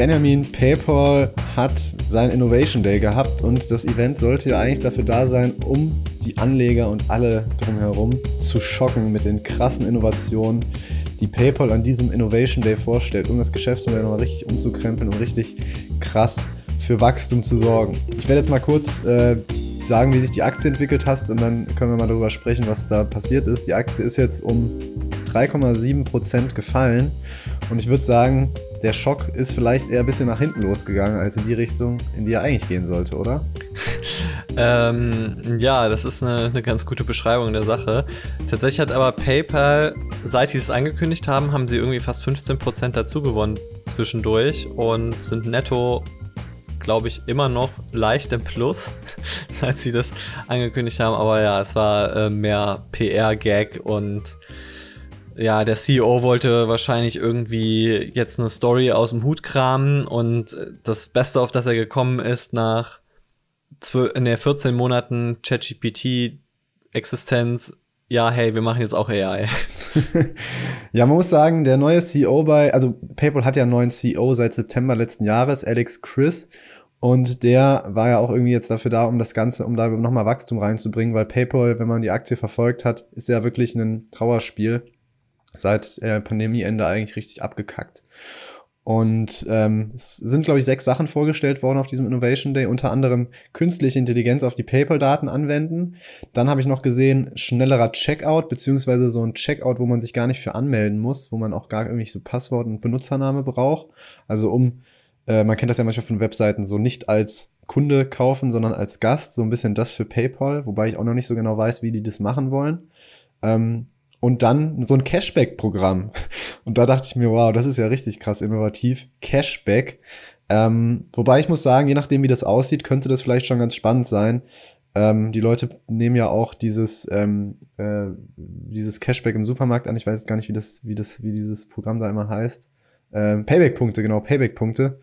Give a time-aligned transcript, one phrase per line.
[0.00, 1.78] Benjamin, PayPal hat
[2.08, 6.38] seinen Innovation Day gehabt und das Event sollte ja eigentlich dafür da sein, um die
[6.38, 10.64] Anleger und alle drumherum zu schocken mit den krassen Innovationen,
[11.20, 15.56] die PayPal an diesem Innovation Day vorstellt, um das Geschäftsmodell nochmal richtig umzukrempeln und richtig
[16.00, 16.48] krass
[16.78, 17.94] für Wachstum zu sorgen.
[18.16, 19.36] Ich werde jetzt mal kurz äh,
[19.86, 22.86] sagen, wie sich die Aktie entwickelt hat und dann können wir mal darüber sprechen, was
[22.86, 23.66] da passiert ist.
[23.66, 24.70] Die Aktie ist jetzt um
[25.30, 27.10] 3,7% gefallen
[27.68, 28.50] und ich würde sagen,
[28.82, 32.24] der Schock ist vielleicht eher ein bisschen nach hinten losgegangen, als in die Richtung, in
[32.24, 33.44] die er eigentlich gehen sollte, oder?
[34.56, 38.06] ähm, ja, das ist eine, eine ganz gute Beschreibung der Sache.
[38.48, 43.22] Tatsächlich hat aber PayPal, seit sie es angekündigt haben, haben sie irgendwie fast 15% dazu
[43.22, 46.02] gewonnen zwischendurch und sind netto
[46.80, 48.94] glaube ich, immer noch leicht im Plus,
[49.50, 50.12] seit sie das
[50.48, 51.14] angekündigt haben.
[51.14, 54.36] Aber ja, es war äh, mehr PR-Gag und
[55.36, 61.08] ja, der CEO wollte wahrscheinlich irgendwie jetzt eine Story aus dem Hut kramen und das
[61.08, 63.00] Beste, auf das er gekommen ist nach
[64.14, 66.38] in der 14 Monaten ChatGPT
[66.92, 67.72] Existenz,
[68.08, 69.48] ja, hey, wir machen jetzt auch AI.
[70.92, 74.34] ja, man muss sagen, der neue CEO bei, also PayPal hat ja einen neuen CEO
[74.34, 76.48] seit September letzten Jahres, Alex Chris.
[76.98, 80.26] Und der war ja auch irgendwie jetzt dafür da, um das Ganze, um da nochmal
[80.26, 84.82] Wachstum reinzubringen, weil PayPal, wenn man die Aktie verfolgt hat, ist ja wirklich ein Trauerspiel
[85.52, 88.02] seit äh, Pandemieende eigentlich richtig abgekackt.
[88.82, 92.90] Und ähm, es sind, glaube ich, sechs Sachen vorgestellt worden auf diesem Innovation Day, unter
[92.90, 95.96] anderem künstliche Intelligenz auf die PayPal-Daten anwenden.
[96.32, 100.26] Dann habe ich noch gesehen, schnellerer Checkout, beziehungsweise so ein Checkout, wo man sich gar
[100.26, 103.88] nicht für anmelden muss, wo man auch gar irgendwie so Passwort und Benutzername braucht.
[104.26, 104.80] Also um,
[105.26, 108.98] äh, man kennt das ja manchmal von Webseiten, so nicht als Kunde kaufen, sondern als
[108.98, 111.82] Gast, so ein bisschen das für PayPal, wobei ich auch noch nicht so genau weiß,
[111.82, 112.90] wie die das machen wollen.
[113.42, 113.86] Ähm,
[114.20, 116.10] und dann so ein Cashback-Programm.
[116.64, 119.08] Und da dachte ich mir, wow, das ist ja richtig krass innovativ.
[119.22, 119.98] Cashback.
[120.48, 123.74] Ähm, wobei ich muss sagen, je nachdem, wie das aussieht, könnte das vielleicht schon ganz
[123.74, 124.42] spannend sein.
[124.94, 129.96] Ähm, die Leute nehmen ja auch dieses, ähm, äh, dieses Cashback im Supermarkt an.
[129.96, 132.68] Ich weiß jetzt gar nicht, wie das, wie das, wie dieses Programm da immer heißt.
[133.12, 135.00] Ähm, Payback-Punkte, genau, Payback-Punkte.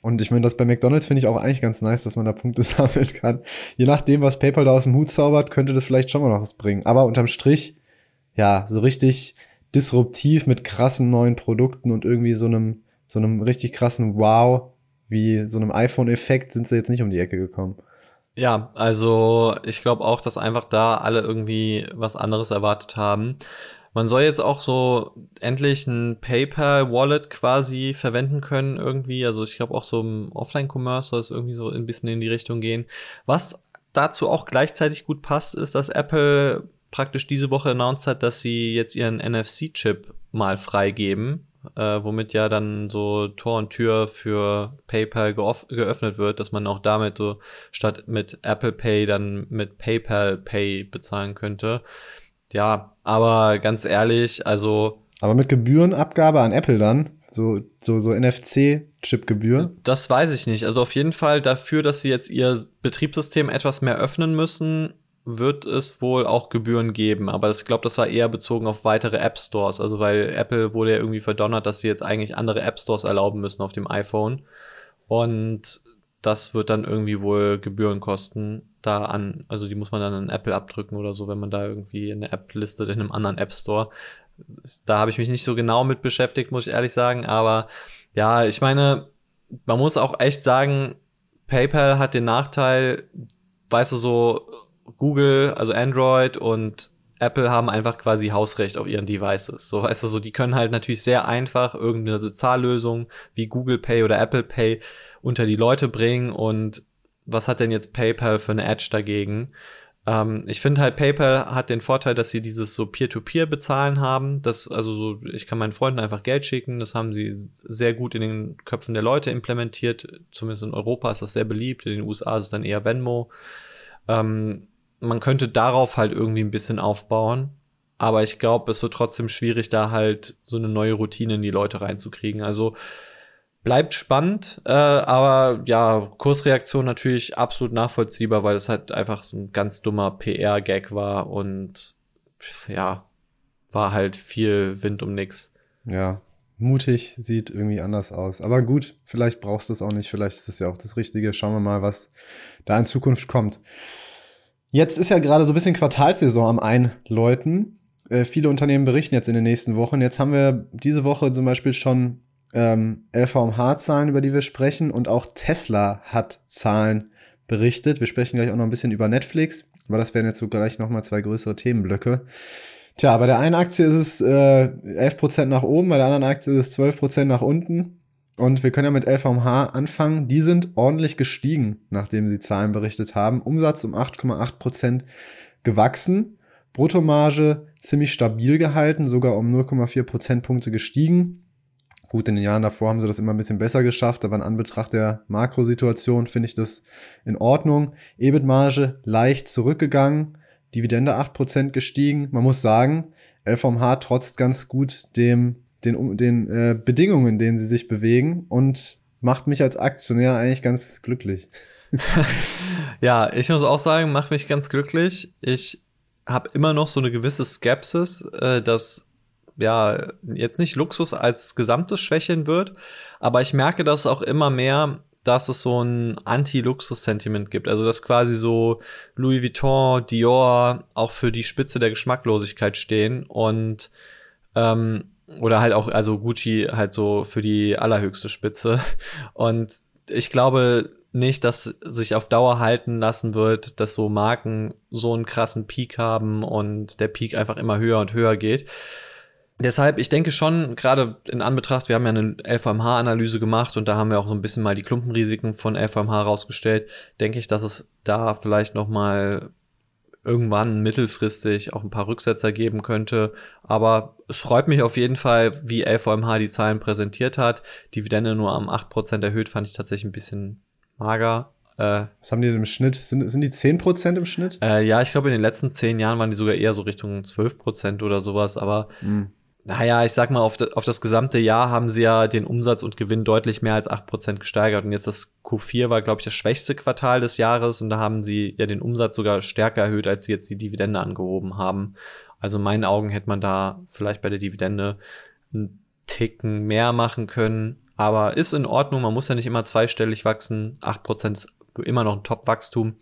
[0.00, 2.32] Und ich meine, das bei McDonalds finde ich auch eigentlich ganz nice, dass man da
[2.32, 3.40] Punkte sammeln kann.
[3.76, 6.40] Je nachdem, was PayPal da aus dem Hut zaubert, könnte das vielleicht schon mal noch
[6.40, 6.86] was bringen.
[6.86, 7.80] Aber unterm Strich
[8.36, 9.34] ja, so richtig
[9.74, 14.72] disruptiv mit krassen neuen Produkten und irgendwie so einem, so einem richtig krassen Wow,
[15.08, 17.76] wie so einem iPhone-Effekt sind sie jetzt nicht um die Ecke gekommen.
[18.36, 23.38] Ja, also ich glaube auch, dass einfach da alle irgendwie was anderes erwartet haben.
[23.94, 29.24] Man soll jetzt auch so endlich ein PayPal-Wallet quasi verwenden können irgendwie.
[29.24, 32.28] Also ich glaube auch so im Offline-Commerce soll es irgendwie so ein bisschen in die
[32.28, 32.84] Richtung gehen.
[33.24, 33.64] Was
[33.94, 38.74] dazu auch gleichzeitig gut passt, ist, dass Apple praktisch diese Woche announced hat, dass sie
[38.74, 41.46] jetzt ihren NFC-Chip mal freigeben,
[41.76, 46.78] äh, womit ja dann so Tor und Tür für PayPal geöffnet wird, dass man auch
[46.78, 47.38] damit so
[47.70, 51.82] statt mit Apple Pay dann mit PayPal Pay bezahlen könnte.
[52.50, 55.02] Ja, aber ganz ehrlich, also.
[55.20, 57.10] Aber mit Gebührenabgabe an Apple dann?
[57.30, 59.70] So, so, so NFC-Chip-Gebühr?
[59.84, 60.64] Das weiß ich nicht.
[60.64, 64.94] Also auf jeden Fall dafür, dass sie jetzt ihr Betriebssystem etwas mehr öffnen müssen,
[65.26, 69.16] wird es wohl auch Gebühren geben, aber ich glaube, das war eher bezogen auf weitere
[69.16, 72.78] App Stores, also weil Apple wurde ja irgendwie verdonnert, dass sie jetzt eigentlich andere App
[72.78, 74.42] Stores erlauben müssen auf dem iPhone
[75.08, 75.80] und
[76.22, 80.28] das wird dann irgendwie wohl Gebühren kosten da an, also die muss man dann an
[80.30, 83.52] Apple abdrücken oder so, wenn man da irgendwie eine App listet in einem anderen App
[83.52, 83.90] Store.
[84.84, 87.68] Da habe ich mich nicht so genau mit beschäftigt, muss ich ehrlich sagen, aber
[88.14, 89.08] ja, ich meine,
[89.64, 90.94] man muss auch echt sagen,
[91.48, 93.08] PayPal hat den Nachteil,
[93.70, 94.48] weißt du, so
[94.98, 99.68] Google, also Android und Apple haben einfach quasi Hausrecht auf ihren Devices.
[99.68, 104.02] So, weißt du, so, die können halt natürlich sehr einfach irgendeine Bezahllösung wie Google Pay
[104.02, 104.80] oder Apple Pay
[105.22, 106.82] unter die Leute bringen und
[107.24, 109.52] was hat denn jetzt PayPal für eine Edge dagegen?
[110.06, 114.40] Ähm, ich finde halt, PayPal hat den Vorteil, dass sie dieses so Peer-to-Peer bezahlen haben.
[114.42, 116.78] Das, also so, ich kann meinen Freunden einfach Geld schicken.
[116.78, 120.06] Das haben sie sehr gut in den Köpfen der Leute implementiert.
[120.30, 121.86] Zumindest in Europa ist das sehr beliebt.
[121.86, 123.30] In den USA ist es dann eher Venmo.
[124.06, 124.68] Ähm,
[125.00, 127.50] man könnte darauf halt irgendwie ein bisschen aufbauen.
[127.98, 131.50] Aber ich glaube, es wird trotzdem schwierig, da halt so eine neue Routine in die
[131.50, 132.42] Leute reinzukriegen.
[132.42, 132.76] Also
[133.66, 139.52] bleibt spannend, äh, aber ja, Kursreaktion natürlich absolut nachvollziehbar, weil es halt einfach so ein
[139.52, 141.96] ganz dummer PR-Gag war und
[142.68, 143.06] ja,
[143.72, 145.52] war halt viel Wind um nix.
[145.84, 146.20] Ja,
[146.58, 148.40] mutig, sieht irgendwie anders aus.
[148.40, 151.32] Aber gut, vielleicht brauchst du es auch nicht, vielleicht ist es ja auch das Richtige.
[151.32, 152.10] Schauen wir mal, was
[152.66, 153.58] da in Zukunft kommt.
[154.76, 157.78] Jetzt ist ja gerade so ein bisschen Quartalsaison am Einläuten.
[158.10, 160.02] Äh, viele Unternehmen berichten jetzt in den nächsten Wochen.
[160.02, 162.20] Jetzt haben wir diese Woche zum Beispiel schon
[162.52, 164.90] ähm, LVMH-Zahlen, über die wir sprechen.
[164.90, 167.10] Und auch Tesla hat Zahlen
[167.46, 168.00] berichtet.
[168.00, 170.78] Wir sprechen gleich auch noch ein bisschen über Netflix, aber das wären jetzt so gleich
[170.78, 172.26] nochmal zwei größere Themenblöcke.
[172.98, 176.52] Tja, bei der einen Aktie ist es äh, 11% nach oben, bei der anderen Aktie
[176.52, 178.02] ist es 12% nach unten.
[178.36, 180.28] Und wir können ja mit LVMH anfangen.
[180.28, 183.40] Die sind ordentlich gestiegen, nachdem sie Zahlen berichtet haben.
[183.40, 185.02] Umsatz um 8,8%
[185.62, 186.38] gewachsen.
[186.74, 191.46] Bruttomarge ziemlich stabil gehalten, sogar um 0,4 Prozentpunkte gestiegen.
[192.08, 194.42] Gut, in den Jahren davor haben sie das immer ein bisschen besser geschafft, aber in
[194.42, 196.82] Anbetracht der Makrosituation finde ich das
[197.24, 197.94] in Ordnung.
[198.18, 200.38] EBIT-Marge leicht zurückgegangen,
[200.74, 202.28] Dividende 8% gestiegen.
[202.30, 203.08] Man muss sagen,
[203.44, 208.98] LVMH trotzt ganz gut dem, den, den äh, Bedingungen, in denen sie sich bewegen und
[209.20, 211.48] macht mich als Aktionär eigentlich ganz glücklich.
[213.00, 215.32] ja, ich muss auch sagen, macht mich ganz glücklich.
[215.40, 215.82] Ich
[216.26, 219.08] habe immer noch so eine gewisse Skepsis, äh, dass
[219.58, 222.74] ja, jetzt nicht Luxus als Gesamtes schwächeln wird,
[223.20, 227.68] aber ich merke das auch immer mehr, dass es so ein Anti-Luxus-Sentiment gibt.
[227.68, 228.80] Also, dass quasi so
[229.16, 233.90] Louis Vuitton, Dior auch für die Spitze der Geschmacklosigkeit stehen und
[234.54, 238.80] ähm, oder halt auch, also Gucci halt so für die allerhöchste Spitze.
[239.34, 239.72] Und
[240.08, 245.24] ich glaube nicht, dass sich auf Dauer halten lassen wird, dass so Marken so einen
[245.24, 248.66] krassen Peak haben und der Peak einfach immer höher und höher geht.
[249.58, 253.96] Deshalb, ich denke schon, gerade in Anbetracht, wir haben ja eine LVMH-Analyse gemacht und da
[253.96, 257.62] haben wir auch so ein bisschen mal die Klumpenrisiken von LVMH rausgestellt, denke ich, dass
[257.62, 259.48] es da vielleicht noch mal
[260.26, 263.32] irgendwann mittelfristig auch ein paar Rücksetzer geben könnte.
[263.62, 267.62] Aber es freut mich auf jeden Fall, wie LVMH die Zahlen präsentiert hat.
[267.94, 270.62] Dividende nur am 8% erhöht, fand ich tatsächlich ein bisschen
[270.98, 271.52] mager.
[271.78, 272.96] Äh, Was haben die denn im Schnitt?
[272.96, 274.58] Sind, sind die 10% im Schnitt?
[274.62, 277.20] Äh, ja, ich glaube, in den letzten zehn Jahren waren die sogar eher so Richtung
[277.20, 279.30] 12% oder sowas, aber mhm
[279.66, 282.96] naja, ich sag mal, auf, auf, das gesamte Jahr haben sie ja den Umsatz und
[282.96, 284.84] Gewinn deutlich mehr als 8% gesteigert.
[284.84, 288.22] Und jetzt das Q4 war, glaube ich, das schwächste Quartal des Jahres und da haben
[288.22, 291.94] sie ja den Umsatz sogar stärker erhöht, als sie jetzt die Dividende angehoben haben.
[292.38, 294.98] Also in meinen Augen hätte man da vielleicht bei der Dividende
[295.52, 297.82] einen Ticken mehr machen können.
[297.96, 300.78] Aber ist in Ordnung, man muss ja nicht immer zweistellig wachsen.
[300.80, 302.98] 8% ist immer noch ein Top-Wachstum.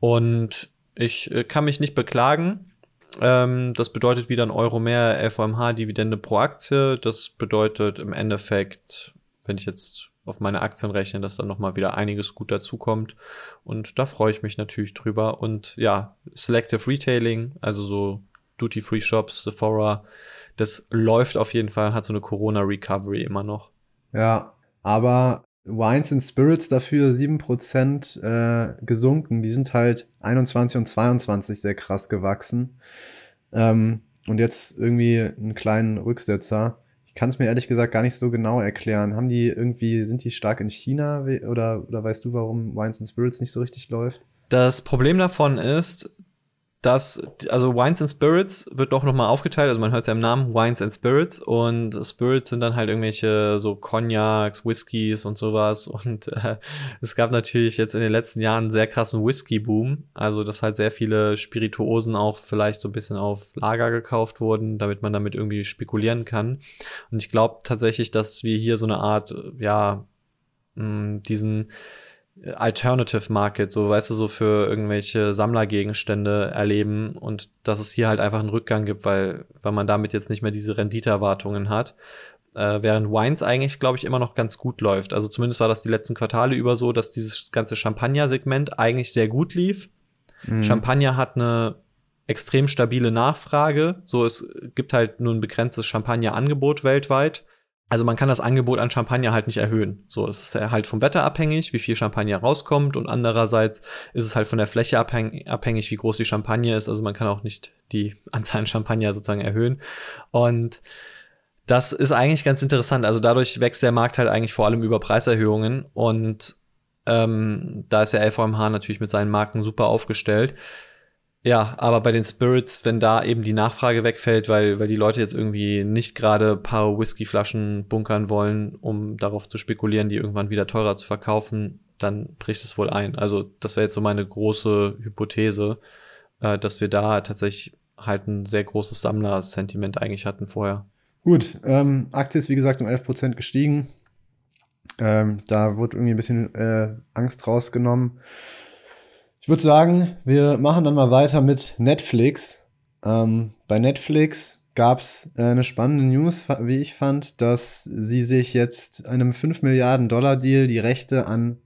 [0.00, 2.72] Und ich äh, kann mich nicht beklagen.
[3.20, 6.98] Ähm, das bedeutet wieder ein Euro mehr LVMH-Dividende pro Aktie.
[6.98, 9.14] Das bedeutet im Endeffekt,
[9.44, 13.14] wenn ich jetzt auf meine Aktien rechne, dass dann nochmal wieder einiges gut dazukommt.
[13.62, 15.40] Und da freue ich mich natürlich drüber.
[15.40, 18.22] Und ja, Selective Retailing, also so
[18.58, 20.04] Duty-Free-Shops, Sephora,
[20.56, 23.70] das läuft auf jeden Fall, hat so eine Corona-Recovery immer noch.
[24.12, 29.42] Ja, aber Wines and Spirits dafür 7% äh, gesunken.
[29.42, 32.78] Die sind halt 21 und 22 sehr krass gewachsen.
[33.52, 36.78] Ähm, und jetzt irgendwie einen kleinen Rücksetzer.
[37.06, 39.14] Ich kann es mir ehrlich gesagt gar nicht so genau erklären.
[39.14, 43.08] Haben die irgendwie, sind die stark in China oder, oder weißt du, warum Wines and
[43.08, 44.22] Spirits nicht so richtig läuft?
[44.48, 46.10] Das Problem davon ist,
[46.84, 50.18] dass, also Wines and Spirits wird doch nochmal aufgeteilt, also man hört es ja im
[50.18, 51.40] Namen, Wines and Spirits.
[51.40, 55.88] Und Spirits sind dann halt irgendwelche so Cognacs, Whiskys und sowas.
[55.88, 56.56] Und äh,
[57.00, 60.76] es gab natürlich jetzt in den letzten Jahren einen sehr krassen Whisky-Boom, also dass halt
[60.76, 65.34] sehr viele Spirituosen auch vielleicht so ein bisschen auf Lager gekauft wurden, damit man damit
[65.34, 66.58] irgendwie spekulieren kann.
[67.10, 70.04] Und ich glaube tatsächlich, dass wir hier so eine Art, ja,
[70.74, 71.70] mh, diesen
[72.56, 78.18] Alternative Market, so weißt du, so für irgendwelche Sammlergegenstände erleben und dass es hier halt
[78.18, 81.94] einfach einen Rückgang gibt, weil, weil man damit jetzt nicht mehr diese Renditeerwartungen hat.
[82.54, 85.12] Äh, während Wines eigentlich, glaube ich, immer noch ganz gut läuft.
[85.12, 89.28] Also zumindest war das die letzten Quartale über so, dass dieses ganze Champagner-Segment eigentlich sehr
[89.28, 89.88] gut lief.
[90.44, 90.62] Mhm.
[90.62, 91.76] Champagner hat eine
[92.26, 94.02] extrem stabile Nachfrage.
[94.04, 97.44] So, es gibt halt nur ein begrenztes Champagner-Angebot weltweit.
[97.90, 100.04] Also man kann das Angebot an Champagner halt nicht erhöhen.
[100.08, 103.82] So, es ist halt vom Wetter abhängig, wie viel Champagner rauskommt und andererseits
[104.14, 106.88] ist es halt von der Fläche abhängig, wie groß die Champagner ist.
[106.88, 109.80] Also man kann auch nicht die Anzahl an Champagner sozusagen erhöhen.
[110.30, 110.82] Und
[111.66, 113.04] das ist eigentlich ganz interessant.
[113.04, 116.56] Also dadurch wächst der Markt halt eigentlich vor allem über Preiserhöhungen und
[117.06, 120.54] ähm, da ist ja LVMH natürlich mit seinen Marken super aufgestellt.
[121.44, 125.20] Ja, aber bei den Spirits, wenn da eben die Nachfrage wegfällt, weil, weil die Leute
[125.20, 130.66] jetzt irgendwie nicht gerade paar Whiskyflaschen bunkern wollen, um darauf zu spekulieren, die irgendwann wieder
[130.66, 133.14] teurer zu verkaufen, dann bricht es wohl ein.
[133.14, 135.78] Also das wäre jetzt so meine große Hypothese,
[136.40, 140.86] äh, dass wir da tatsächlich halt ein sehr großes Sammler-Sentiment eigentlich hatten vorher.
[141.24, 143.86] Gut, ähm, Aktie ist wie gesagt um 11% gestiegen.
[144.98, 148.18] Ähm, da wurde irgendwie ein bisschen äh, Angst rausgenommen.
[149.44, 152.66] Ich würde sagen, wir machen dann mal weiter mit Netflix.
[153.04, 158.54] Ähm, bei Netflix, gab es äh, eine spannende News, wie ich fand, dass sie sich
[158.54, 161.58] jetzt einem 5 Milliarden Dollar Deal die Rechte an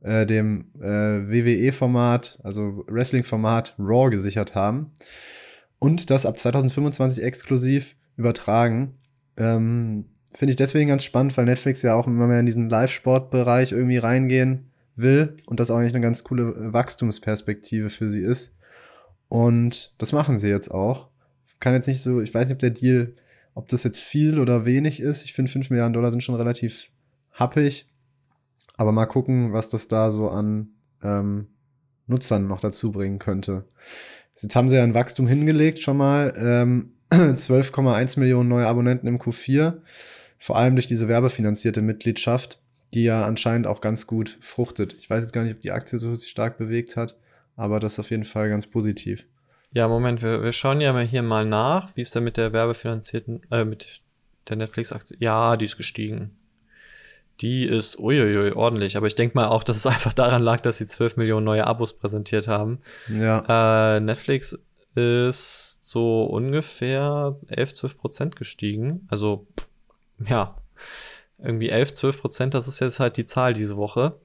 [0.00, 4.90] äh, dem äh, WWE-Format, also Wrestling-Format Raw gesichert haben
[5.78, 8.98] und das ab 2025 exklusiv übertragen.
[9.36, 13.70] Ähm, Finde ich deswegen ganz spannend, weil Netflix ja auch immer mehr in diesen Live-Sport-Bereich
[13.70, 14.69] irgendwie reingehen
[15.02, 18.56] will und das auch eigentlich eine ganz coole Wachstumsperspektive für sie ist.
[19.28, 21.08] Und das machen sie jetzt auch.
[21.60, 23.14] Kann jetzt nicht so, ich weiß nicht, ob der Deal,
[23.54, 25.24] ob das jetzt viel oder wenig ist.
[25.24, 26.90] Ich finde, 5 Milliarden Dollar sind schon relativ
[27.32, 27.88] happig.
[28.76, 30.70] Aber mal gucken, was das da so an
[31.02, 31.48] ähm,
[32.06, 33.66] Nutzern noch dazu bringen könnte.
[34.40, 36.32] Jetzt haben sie ja ein Wachstum hingelegt schon mal.
[36.36, 39.80] Ähm, 12,1 Millionen neue Abonnenten im Q4.
[40.38, 42.59] Vor allem durch diese werbefinanzierte Mitgliedschaft,
[42.94, 44.94] die ja anscheinend auch ganz gut fruchtet.
[44.98, 47.16] Ich weiß jetzt gar nicht, ob die Aktie so stark bewegt hat,
[47.56, 49.26] aber das ist auf jeden Fall ganz positiv.
[49.72, 52.52] Ja, Moment, wir, wir schauen ja mal hier mal nach, wie ist da mit der
[52.52, 54.00] werbefinanzierten, äh, mit
[54.48, 55.16] der Netflix-Aktie?
[55.20, 56.36] Ja, die ist gestiegen.
[57.40, 58.96] Die ist uiuiui, ordentlich.
[58.96, 61.66] Aber ich denke mal auch, dass es einfach daran lag, dass sie 12 Millionen neue
[61.66, 62.80] Abos präsentiert haben.
[63.08, 63.96] Ja.
[63.96, 64.58] Äh, Netflix
[64.96, 69.06] ist so ungefähr 11, 12 Prozent gestiegen.
[69.08, 69.46] Also,
[70.26, 70.56] ja,
[71.42, 74.18] irgendwie 11, 12 Prozent, das ist jetzt halt die Zahl diese Woche.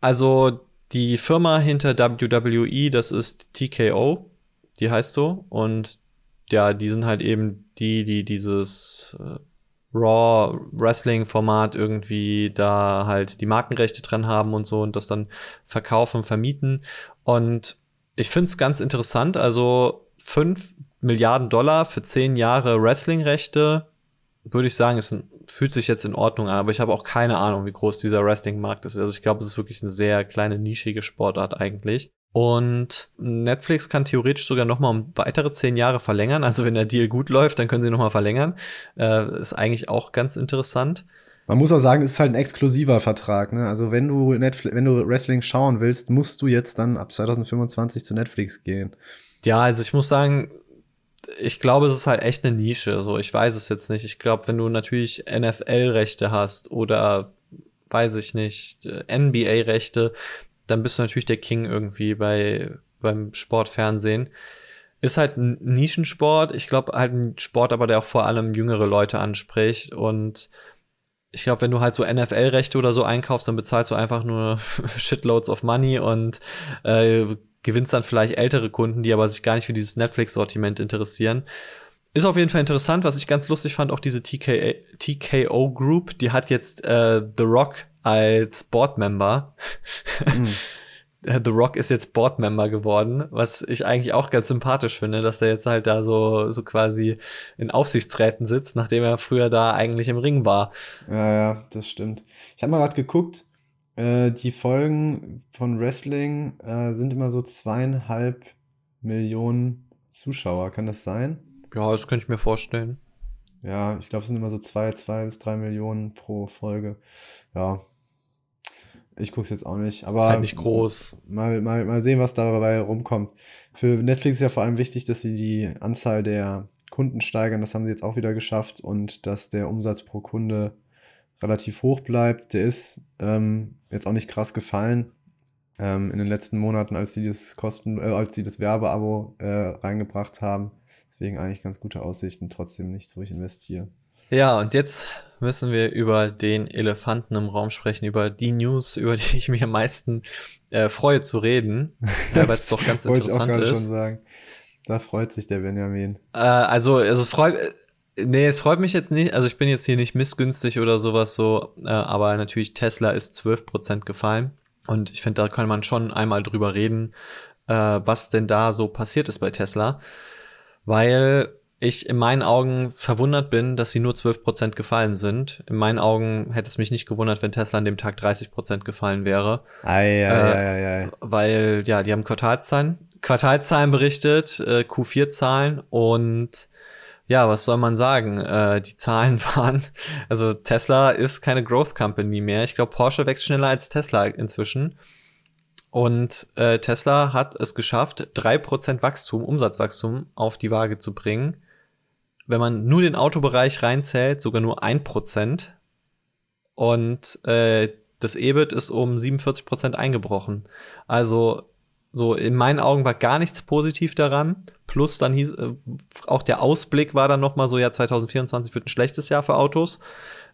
[0.00, 0.60] Also,
[0.92, 4.30] die Firma hinter WWE, das ist TKO,
[4.80, 5.44] die heißt so.
[5.48, 5.98] Und
[6.50, 9.38] ja, die sind halt eben die, die dieses äh,
[9.94, 15.28] Raw Wrestling Format irgendwie da halt die Markenrechte dran haben und so und das dann
[15.64, 16.84] verkaufen, vermieten.
[17.22, 17.78] Und
[18.16, 19.36] ich finde es ganz interessant.
[19.36, 23.86] Also 5 Milliarden Dollar für 10 Jahre Wrestling-Rechte,
[24.44, 25.14] würde ich sagen, es
[25.46, 28.24] fühlt sich jetzt in Ordnung an, aber ich habe auch keine Ahnung, wie groß dieser
[28.24, 28.96] Wrestling-Markt ist.
[28.96, 32.12] Also ich glaube, es ist wirklich eine sehr kleine, nischige Sportart eigentlich.
[32.32, 36.42] Und Netflix kann theoretisch sogar noch mal um weitere zehn Jahre verlängern.
[36.42, 38.56] Also wenn der Deal gut läuft, dann können sie noch mal verlängern.
[38.98, 41.06] Äh, ist eigentlich auch ganz interessant.
[41.46, 43.52] Man muss auch sagen, es ist halt ein exklusiver Vertrag.
[43.52, 43.68] Ne?
[43.68, 48.04] Also wenn du Netflix, wenn du Wrestling schauen willst, musst du jetzt dann ab 2025
[48.04, 48.96] zu Netflix gehen.
[49.44, 50.50] Ja, also ich muss sagen,
[51.38, 53.02] ich glaube, es ist halt echt eine Nische.
[53.02, 54.04] So, ich weiß es jetzt nicht.
[54.04, 57.30] Ich glaube, wenn du natürlich NFL-Rechte hast oder
[57.90, 60.12] weiß ich nicht, NBA-Rechte,
[60.66, 64.30] dann bist du natürlich der King irgendwie bei, beim Sportfernsehen.
[65.00, 66.54] Ist halt ein Nischensport.
[66.54, 69.94] Ich glaube, halt ein Sport, aber der auch vor allem jüngere Leute anspricht.
[69.94, 70.50] Und
[71.30, 74.58] ich glaube, wenn du halt so NFL-Rechte oder so einkaufst, dann bezahlst du einfach nur
[74.96, 76.40] Shitloads of Money und
[76.84, 77.26] äh,
[77.64, 81.42] gewinnst dann vielleicht ältere Kunden, die aber sich gar nicht für dieses Netflix-Sortiment interessieren.
[82.12, 86.16] Ist auf jeden Fall interessant, was ich ganz lustig fand, auch diese TK TKO Group,
[86.18, 89.56] die hat jetzt äh, The Rock als Board-Member.
[90.36, 90.48] Mhm.
[91.26, 95.48] The Rock ist jetzt Board-Member geworden, was ich eigentlich auch ganz sympathisch finde, dass der
[95.48, 97.16] jetzt halt da so, so quasi
[97.56, 100.70] in Aufsichtsräten sitzt, nachdem er früher da eigentlich im Ring war.
[101.10, 102.24] Ja, ja, das stimmt.
[102.56, 103.46] Ich habe mal gerade geguckt,
[103.96, 108.44] äh, die Folgen von Wrestling äh, sind immer so zweieinhalb
[109.00, 110.70] Millionen Zuschauer.
[110.70, 111.38] Kann das sein?
[111.74, 112.98] Ja, das könnte ich mir vorstellen.
[113.62, 116.96] Ja, ich glaube, es sind immer so zwei, zwei bis drei Millionen pro Folge.
[117.54, 117.78] Ja,
[119.16, 120.04] ich gucke es jetzt auch nicht.
[120.04, 121.22] Aber ist halt nicht groß.
[121.26, 123.30] Mal, mal, mal sehen, was dabei rumkommt.
[123.72, 127.60] Für Netflix ist ja vor allem wichtig, dass sie die Anzahl der Kunden steigern.
[127.60, 130.76] Das haben sie jetzt auch wieder geschafft und dass der Umsatz pro Kunde
[131.44, 132.54] relativ hoch bleibt.
[132.54, 135.12] Der ist ähm, jetzt auch nicht krass gefallen
[135.78, 139.46] ähm, in den letzten Monaten, als die das Kosten, äh, als die das Werbeabo äh,
[139.46, 140.72] reingebracht haben.
[141.12, 143.88] Deswegen eigentlich ganz gute Aussichten, trotzdem nichts, wo ich investiere.
[144.30, 145.06] Ja, und jetzt
[145.38, 149.62] müssen wir über den Elefanten im Raum sprechen, über die News, über die ich mich
[149.62, 150.22] am meisten
[150.70, 151.96] äh, freue zu reden,
[152.34, 153.82] weil es doch ganz interessant ich auch ist.
[153.82, 154.18] schon sagen.
[154.86, 156.18] Da freut sich der Benjamin.
[156.32, 157.56] Äh, also, es freut,
[158.16, 159.34] nee, es freut mich jetzt nicht.
[159.34, 163.34] Also, ich bin jetzt hier nicht missgünstig oder sowas so, äh, aber natürlich Tesla ist
[163.40, 164.52] 12% gefallen.
[164.86, 167.14] Und ich finde, da kann man schon einmal drüber reden,
[167.66, 170.00] äh, was denn da so passiert ist bei Tesla.
[170.84, 175.62] Weil ich in meinen Augen verwundert bin, dass sie nur 12% gefallen sind.
[175.68, 179.24] In meinen Augen hätte es mich nicht gewundert, wenn Tesla an dem Tag 30% gefallen
[179.24, 179.64] wäre.
[179.82, 186.68] Ei, ei, äh, ei, ei, Weil, ja, die haben Quartalszahlen, Quartalszahlen berichtet, äh, Q4-Zahlen und
[187.26, 188.38] ja, was soll man sagen?
[188.38, 189.82] Äh, die Zahlen waren,
[190.28, 192.64] also Tesla ist keine Growth Company mehr.
[192.64, 194.98] Ich glaube, Porsche wächst schneller als Tesla inzwischen.
[195.90, 201.56] Und äh, Tesla hat es geschafft, drei Prozent Wachstum, Umsatzwachstum auf die Waage zu bringen
[202.46, 205.74] wenn man nur den Autobereich reinzählt, sogar nur ein Prozent.
[206.74, 210.64] Und äh, das EBIT ist um 47 Prozent eingebrochen.
[211.06, 211.70] Also
[212.14, 214.64] so in meinen Augen war gar nichts positiv daran.
[214.86, 215.74] Plus dann hieß äh,
[216.26, 219.56] auch der Ausblick war dann noch mal so ja 2024 wird ein schlechtes Jahr für
[219.56, 219.98] Autos.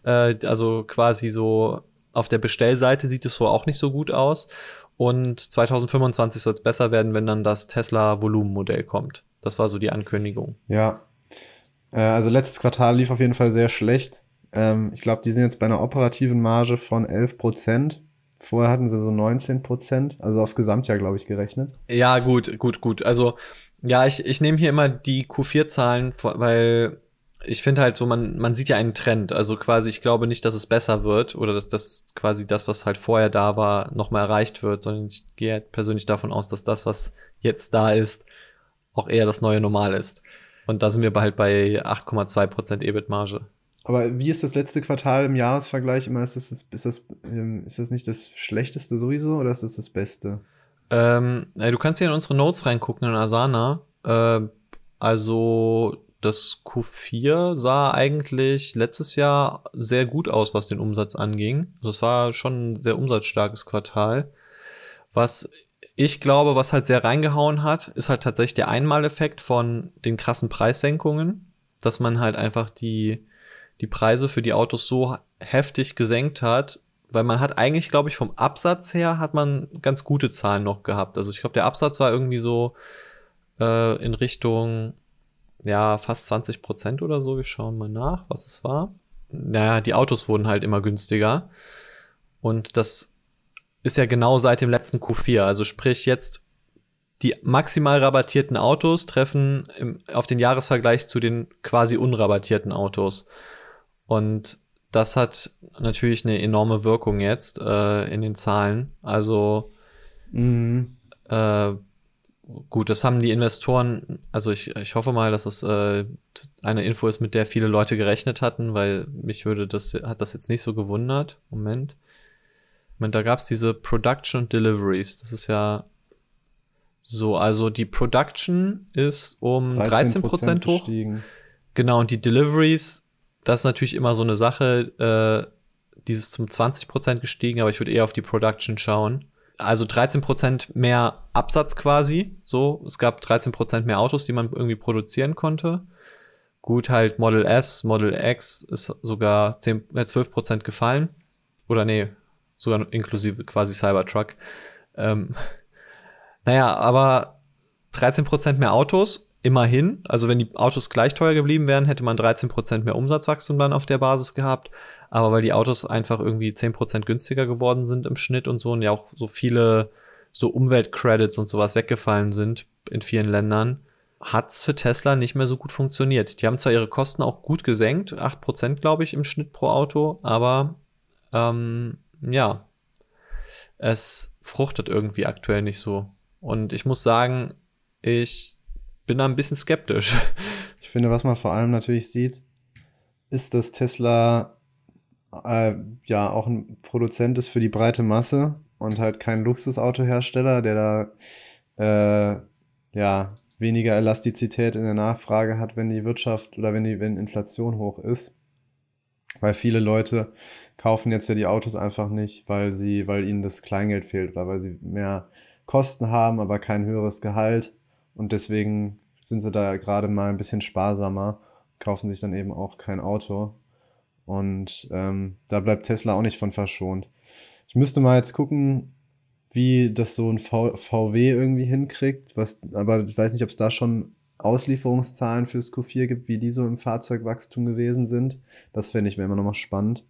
[0.03, 1.81] Äh, also quasi so
[2.13, 4.47] auf der Bestellseite sieht es so auch nicht so gut aus.
[4.97, 9.23] Und 2025 soll es besser werden, wenn dann das Tesla Volumenmodell kommt.
[9.41, 10.55] Das war so die Ankündigung.
[10.67, 11.01] Ja.
[11.91, 14.23] Äh, also letztes Quartal lief auf jeden Fall sehr schlecht.
[14.51, 18.01] Ähm, ich glaube, die sind jetzt bei einer operativen Marge von 11 Prozent.
[18.41, 21.69] Vorher hatten sie so 19 Prozent, also aufs Gesamtjahr, glaube ich, gerechnet.
[21.87, 23.05] Ja, gut, gut, gut.
[23.05, 23.37] Also,
[23.83, 26.97] ja, ich, ich nehme hier immer die Q4-Zahlen, weil
[27.43, 29.31] ich finde halt so, man, man sieht ja einen Trend.
[29.31, 32.85] Also quasi, ich glaube nicht, dass es besser wird oder dass das quasi das, was
[32.85, 36.63] halt vorher da war, nochmal erreicht wird, sondern ich gehe halt persönlich davon aus, dass
[36.63, 38.25] das, was jetzt da ist,
[38.93, 40.23] auch eher das neue Normal ist.
[40.65, 43.41] Und da sind wir halt bei 8,2% EBIT-Marge.
[43.83, 46.21] Aber wie ist das letzte Quartal im Jahresvergleich immer?
[46.21, 49.89] Ist das, ist das, ähm, ist das nicht das Schlechteste sowieso oder ist das das
[49.89, 50.41] Beste?
[50.91, 53.81] Ähm, du kannst hier in unsere Notes reingucken in Asana.
[54.03, 54.41] Äh,
[54.99, 61.73] also das Q4 sah eigentlich letztes Jahr sehr gut aus, was den Umsatz anging.
[61.81, 64.31] Das also war schon ein sehr umsatzstarkes Quartal.
[65.13, 65.49] Was
[65.95, 70.49] ich glaube, was halt sehr reingehauen hat, ist halt tatsächlich der Einmaleffekt von den krassen
[70.49, 73.25] Preissenkungen, dass man halt einfach die,
[73.81, 78.15] die Preise für die Autos so heftig gesenkt hat, weil man hat eigentlich, glaube ich,
[78.15, 81.17] vom Absatz her hat man ganz gute Zahlen noch gehabt.
[81.17, 82.75] Also ich glaube, der Absatz war irgendwie so
[83.59, 84.93] äh, in Richtung
[85.63, 87.37] ja, fast 20 Prozent oder so.
[87.37, 88.93] Wir schauen mal nach, was es war.
[89.29, 91.49] Naja, die Autos wurden halt immer günstiger.
[92.41, 93.17] Und das
[93.83, 95.41] ist ja genau seit dem letzten Q4.
[95.41, 96.43] Also sprich jetzt
[97.21, 103.27] die maximal rabattierten Autos treffen im, auf den Jahresvergleich zu den quasi unrabattierten Autos.
[104.11, 104.57] Und
[104.91, 108.91] das hat natürlich eine enorme Wirkung jetzt äh, in den Zahlen.
[109.01, 109.71] Also
[110.33, 110.97] mhm.
[111.29, 111.71] äh,
[112.69, 116.03] gut, das haben die Investoren, also ich, ich hoffe mal, dass es äh,
[116.61, 120.33] eine Info ist, mit der viele Leute gerechnet hatten, weil mich würde das, hat das
[120.33, 121.39] jetzt nicht so gewundert.
[121.49, 121.95] Moment.
[122.99, 125.21] Moment, da gab es diese Production Deliveries.
[125.21, 125.85] Das ist ja
[127.01, 130.79] so, also die Production ist um 13 Prozent hoch.
[130.79, 131.23] Gestiegen.
[131.75, 133.05] Genau, und die Deliveries,
[133.43, 135.51] das ist natürlich immer so eine Sache, äh,
[136.07, 139.25] dieses zum 20 Prozent gestiegen, aber ich würde eher auf die Production schauen
[139.61, 142.35] also 13% mehr Absatz quasi.
[142.43, 145.81] So, es gab 13% mehr Autos, die man irgendwie produzieren konnte.
[146.61, 151.09] Gut, halt Model S, Model X ist sogar 10, äh, 12% gefallen.
[151.67, 152.09] Oder nee,
[152.57, 154.35] sogar inklusive quasi Cybertruck.
[154.95, 155.35] Ähm,
[156.45, 157.39] naja, aber
[157.93, 160.03] 13% mehr Autos, immerhin.
[160.07, 163.85] Also wenn die Autos gleich teuer geblieben wären, hätte man 13% mehr Umsatzwachstum dann auf
[163.85, 164.69] der Basis gehabt
[165.11, 168.71] aber weil die Autos einfach irgendwie zehn Prozent günstiger geworden sind im Schnitt und so
[168.71, 169.91] und ja auch so viele
[170.31, 173.81] so Umweltcredits und sowas weggefallen sind in vielen Ländern,
[174.21, 176.41] hat's für Tesla nicht mehr so gut funktioniert.
[176.41, 179.67] Die haben zwar ihre Kosten auch gut gesenkt, acht Prozent glaube ich im Schnitt pro
[179.67, 180.75] Auto, aber
[181.33, 182.65] ähm, ja,
[183.77, 186.09] es fruchtet irgendwie aktuell nicht so.
[186.39, 187.53] Und ich muss sagen,
[188.01, 188.57] ich
[189.11, 190.15] bin da ein bisschen skeptisch.
[190.79, 192.43] Ich finde, was man vor allem natürlich sieht,
[193.29, 194.57] ist, dass Tesla
[195.43, 195.73] äh,
[196.05, 201.11] ja auch ein Produzent ist für die breite Masse und halt kein Luxusautohersteller, der
[201.77, 207.01] da äh, ja weniger Elastizität in der Nachfrage hat, wenn die Wirtschaft oder wenn die
[207.01, 208.37] wenn Inflation hoch ist.
[209.41, 210.31] Weil viele Leute
[210.77, 214.47] kaufen jetzt ja die Autos einfach nicht, weil sie, weil ihnen das Kleingeld fehlt oder
[214.47, 215.27] weil sie mehr
[215.65, 217.73] Kosten haben, aber kein höheres Gehalt.
[218.15, 221.39] Und deswegen sind sie da gerade mal ein bisschen sparsamer,
[221.79, 223.55] kaufen sich dann eben auch kein Auto.
[224.25, 227.09] Und ähm, da bleibt Tesla auch nicht von verschont.
[227.67, 228.93] Ich müsste mal jetzt gucken,
[229.51, 233.57] wie das so ein v VW irgendwie hinkriegt, was, aber ich weiß nicht, ob es
[233.57, 238.39] da schon Auslieferungszahlen fürs Q4 gibt, wie die so im Fahrzeugwachstum gewesen sind.
[238.73, 240.05] Das fände ich, wäre immer nochmal spannend.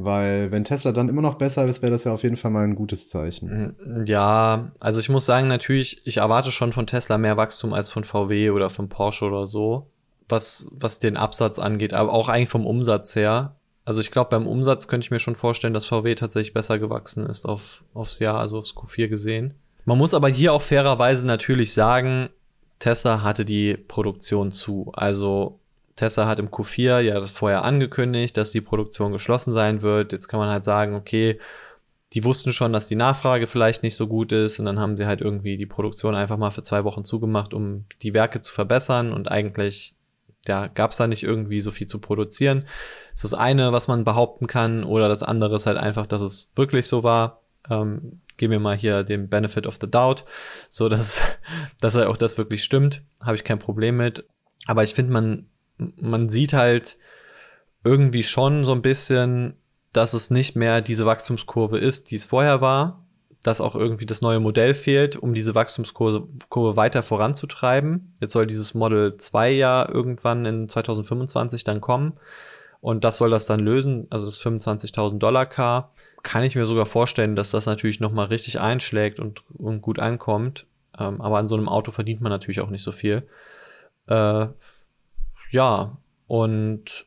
[0.00, 2.64] Weil wenn Tesla dann immer noch besser ist, wäre das ja auf jeden Fall mal
[2.64, 3.74] ein gutes Zeichen.
[3.78, 7.90] Mm, ja, also ich muss sagen, natürlich, ich erwarte schon von Tesla mehr Wachstum als
[7.90, 9.90] von VW oder von Porsche oder so
[10.28, 13.56] was, was den Absatz angeht, aber auch eigentlich vom Umsatz her.
[13.84, 17.26] Also ich glaube, beim Umsatz könnte ich mir schon vorstellen, dass VW tatsächlich besser gewachsen
[17.26, 19.54] ist auf, aufs Jahr, also aufs Q4 gesehen.
[19.84, 22.28] Man muss aber hier auch fairerweise natürlich sagen,
[22.78, 24.92] Tesla hatte die Produktion zu.
[24.94, 25.60] Also
[25.98, 30.12] Tesla hat im Q4 ja das vorher angekündigt, dass die Produktion geschlossen sein wird.
[30.12, 31.38] Jetzt kann man halt sagen, okay,
[32.14, 35.06] die wussten schon, dass die Nachfrage vielleicht nicht so gut ist und dann haben sie
[35.06, 39.12] halt irgendwie die Produktion einfach mal für zwei Wochen zugemacht, um die Werke zu verbessern
[39.12, 39.94] und eigentlich
[40.46, 42.64] ja, gab es da nicht irgendwie so viel zu produzieren.
[43.14, 46.52] Ist das eine, was man behaupten kann, oder das andere ist halt einfach, dass es
[46.56, 47.42] wirklich so war.
[47.68, 50.24] Ähm, gebe mir mal hier den Benefit of the Doubt,
[50.70, 51.20] so dass,
[51.80, 54.26] dass er auch das wirklich stimmt, habe ich kein Problem mit.
[54.66, 55.46] Aber ich finde, man,
[55.78, 56.98] man sieht halt
[57.84, 59.54] irgendwie schon so ein bisschen,
[59.92, 63.06] dass es nicht mehr diese Wachstumskurve ist, die es vorher war,
[63.42, 68.16] dass auch irgendwie das neue Modell fehlt, um diese Wachstumskurve weiter voranzutreiben.
[68.20, 72.14] Jetzt soll dieses Model 2 ja irgendwann in 2025 dann kommen.
[72.80, 75.92] Und das soll das dann lösen, also das 25.000 Dollar Car.
[76.22, 80.66] Kann ich mir sogar vorstellen, dass das natürlich nochmal richtig einschlägt und, und gut ankommt.
[80.98, 83.26] Ähm, aber an so einem Auto verdient man natürlich auch nicht so viel.
[84.06, 84.48] Äh,
[85.50, 87.06] ja, und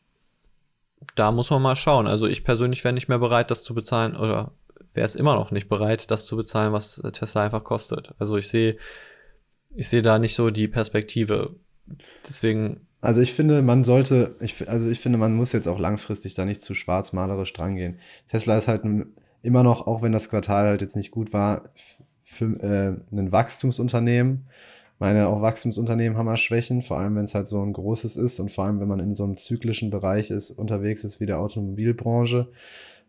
[1.15, 2.07] da muss man mal schauen.
[2.07, 4.51] Also ich persönlich wäre nicht mehr bereit, das zu bezahlen oder
[4.93, 8.13] wäre es immer noch nicht bereit, das zu bezahlen, was Tesla einfach kostet.
[8.19, 8.77] Also ich sehe,
[9.75, 11.55] ich sehe da nicht so die Perspektive.
[12.27, 12.87] Deswegen.
[13.01, 16.45] Also ich finde, man sollte, ich, also ich finde, man muss jetzt auch langfristig da
[16.45, 17.97] nicht zu schwarzmalerisch drangehen.
[18.27, 18.83] Tesla ist halt
[19.41, 21.69] immer noch, auch wenn das Quartal halt jetzt nicht gut war,
[22.21, 24.47] für äh, ein Wachstumsunternehmen.
[25.01, 28.39] Meine, auch Wachstumsunternehmen haben mal Schwächen, vor allem wenn es halt so ein großes ist
[28.39, 31.39] und vor allem wenn man in so einem zyklischen Bereich ist, unterwegs ist wie der
[31.39, 32.49] Automobilbranche.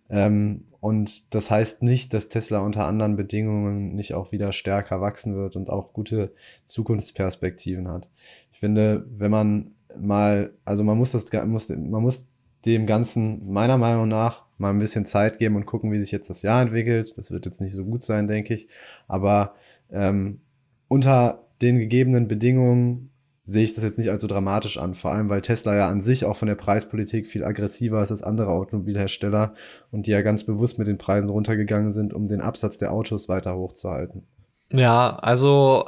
[0.09, 5.35] Ähm, und das heißt nicht, dass Tesla unter anderen Bedingungen nicht auch wieder stärker wachsen
[5.35, 6.33] wird und auch gute
[6.64, 8.09] Zukunftsperspektiven hat.
[8.55, 12.26] Ich finde, wenn man mal, also man muss das, muss, man muss
[12.64, 16.31] dem Ganzen meiner Meinung nach mal ein bisschen Zeit geben und gucken, wie sich jetzt
[16.31, 17.18] das Jahr entwickelt.
[17.18, 18.68] Das wird jetzt nicht so gut sein, denke ich.
[19.09, 19.57] Aber
[19.90, 20.40] ähm,
[20.88, 23.12] unter den gegebenen Bedingungen
[23.44, 26.25] sehe ich das jetzt nicht allzu dramatisch an, vor allem weil Tesla ja an sich
[26.25, 29.55] auch von der Preispolitik viel aggressiver ist als andere Automobilhersteller
[29.90, 33.29] und die ja ganz bewusst mit den Preisen runtergegangen sind, um den Absatz der Autos
[33.29, 34.27] weiter hochzuhalten.
[34.70, 35.85] Ja, also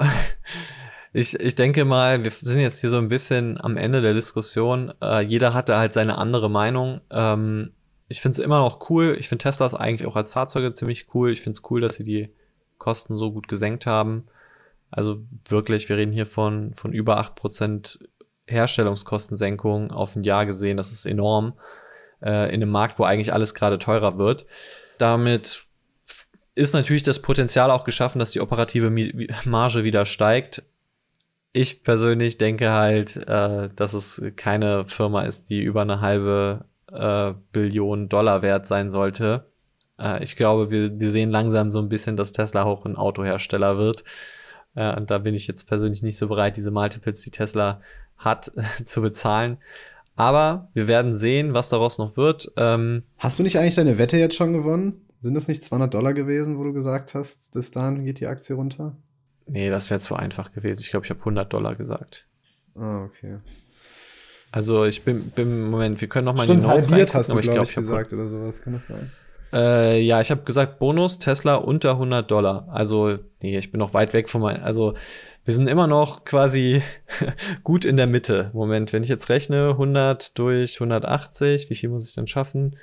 [1.13, 4.93] ich, ich denke mal, wir sind jetzt hier so ein bisschen am Ende der Diskussion.
[5.01, 7.01] Äh, jeder hatte halt seine andere Meinung.
[7.11, 7.71] Ähm,
[8.09, 9.17] ich finde es immer noch cool.
[9.19, 11.31] Ich finde Teslas eigentlich auch als Fahrzeuge ziemlich cool.
[11.31, 12.31] Ich finde es cool, dass sie die
[12.79, 14.25] Kosten so gut gesenkt haben.
[14.97, 17.99] Also wirklich, wir reden hier von, von über 8%
[18.47, 20.77] Herstellungskostensenkung auf ein Jahr gesehen.
[20.77, 21.55] Das ist enorm.
[22.23, 24.47] Äh, in einem Markt, wo eigentlich alles gerade teurer wird.
[24.99, 25.65] Damit
[26.55, 28.91] ist natürlich das Potenzial auch geschaffen, dass die operative
[29.45, 30.63] Marge wieder steigt.
[31.53, 37.35] Ich persönlich denke halt, äh, dass es keine Firma ist, die über eine halbe äh,
[37.53, 39.51] Billion Dollar wert sein sollte.
[39.99, 43.77] Äh, ich glaube, wir, wir sehen langsam so ein bisschen, dass Tesla auch ein Autohersteller
[43.79, 44.05] wird.
[44.75, 47.81] Äh, und da bin ich jetzt persönlich nicht so bereit, diese Multiples, die Tesla
[48.17, 48.53] hat,
[48.85, 49.59] zu bezahlen.
[50.17, 52.53] Aber wir werden sehen, was daraus noch wird.
[52.57, 55.05] Ähm, hast du nicht eigentlich deine Wette jetzt schon gewonnen?
[55.23, 58.55] Sind das nicht 200 Dollar gewesen, wo du gesagt hast, bis dahin geht die Aktie
[58.55, 58.97] runter?
[59.47, 60.83] Nee, das wäre zu einfach gewesen.
[60.83, 62.29] Ich glaube, ich habe 100 Dollar gesagt.
[62.77, 63.39] Ah, okay.
[64.53, 67.31] Also ich bin, bin Moment, wir können noch mal Stimmt, in die Notes halbiert hast
[67.31, 68.63] du, glaube glaub, ich, gesagt oder sowas.
[68.63, 69.11] Kann das sein?
[69.55, 72.67] Äh, ja, ich habe gesagt Bonus Tesla unter 100 Dollar.
[72.73, 74.95] Also, nee, ich bin noch weit weg von mein, also
[75.45, 76.83] wir sind immer noch quasi
[77.63, 78.51] gut in der Mitte.
[78.53, 82.77] Moment, wenn ich jetzt rechne, 100 durch 180, wie viel muss ich denn schaffen?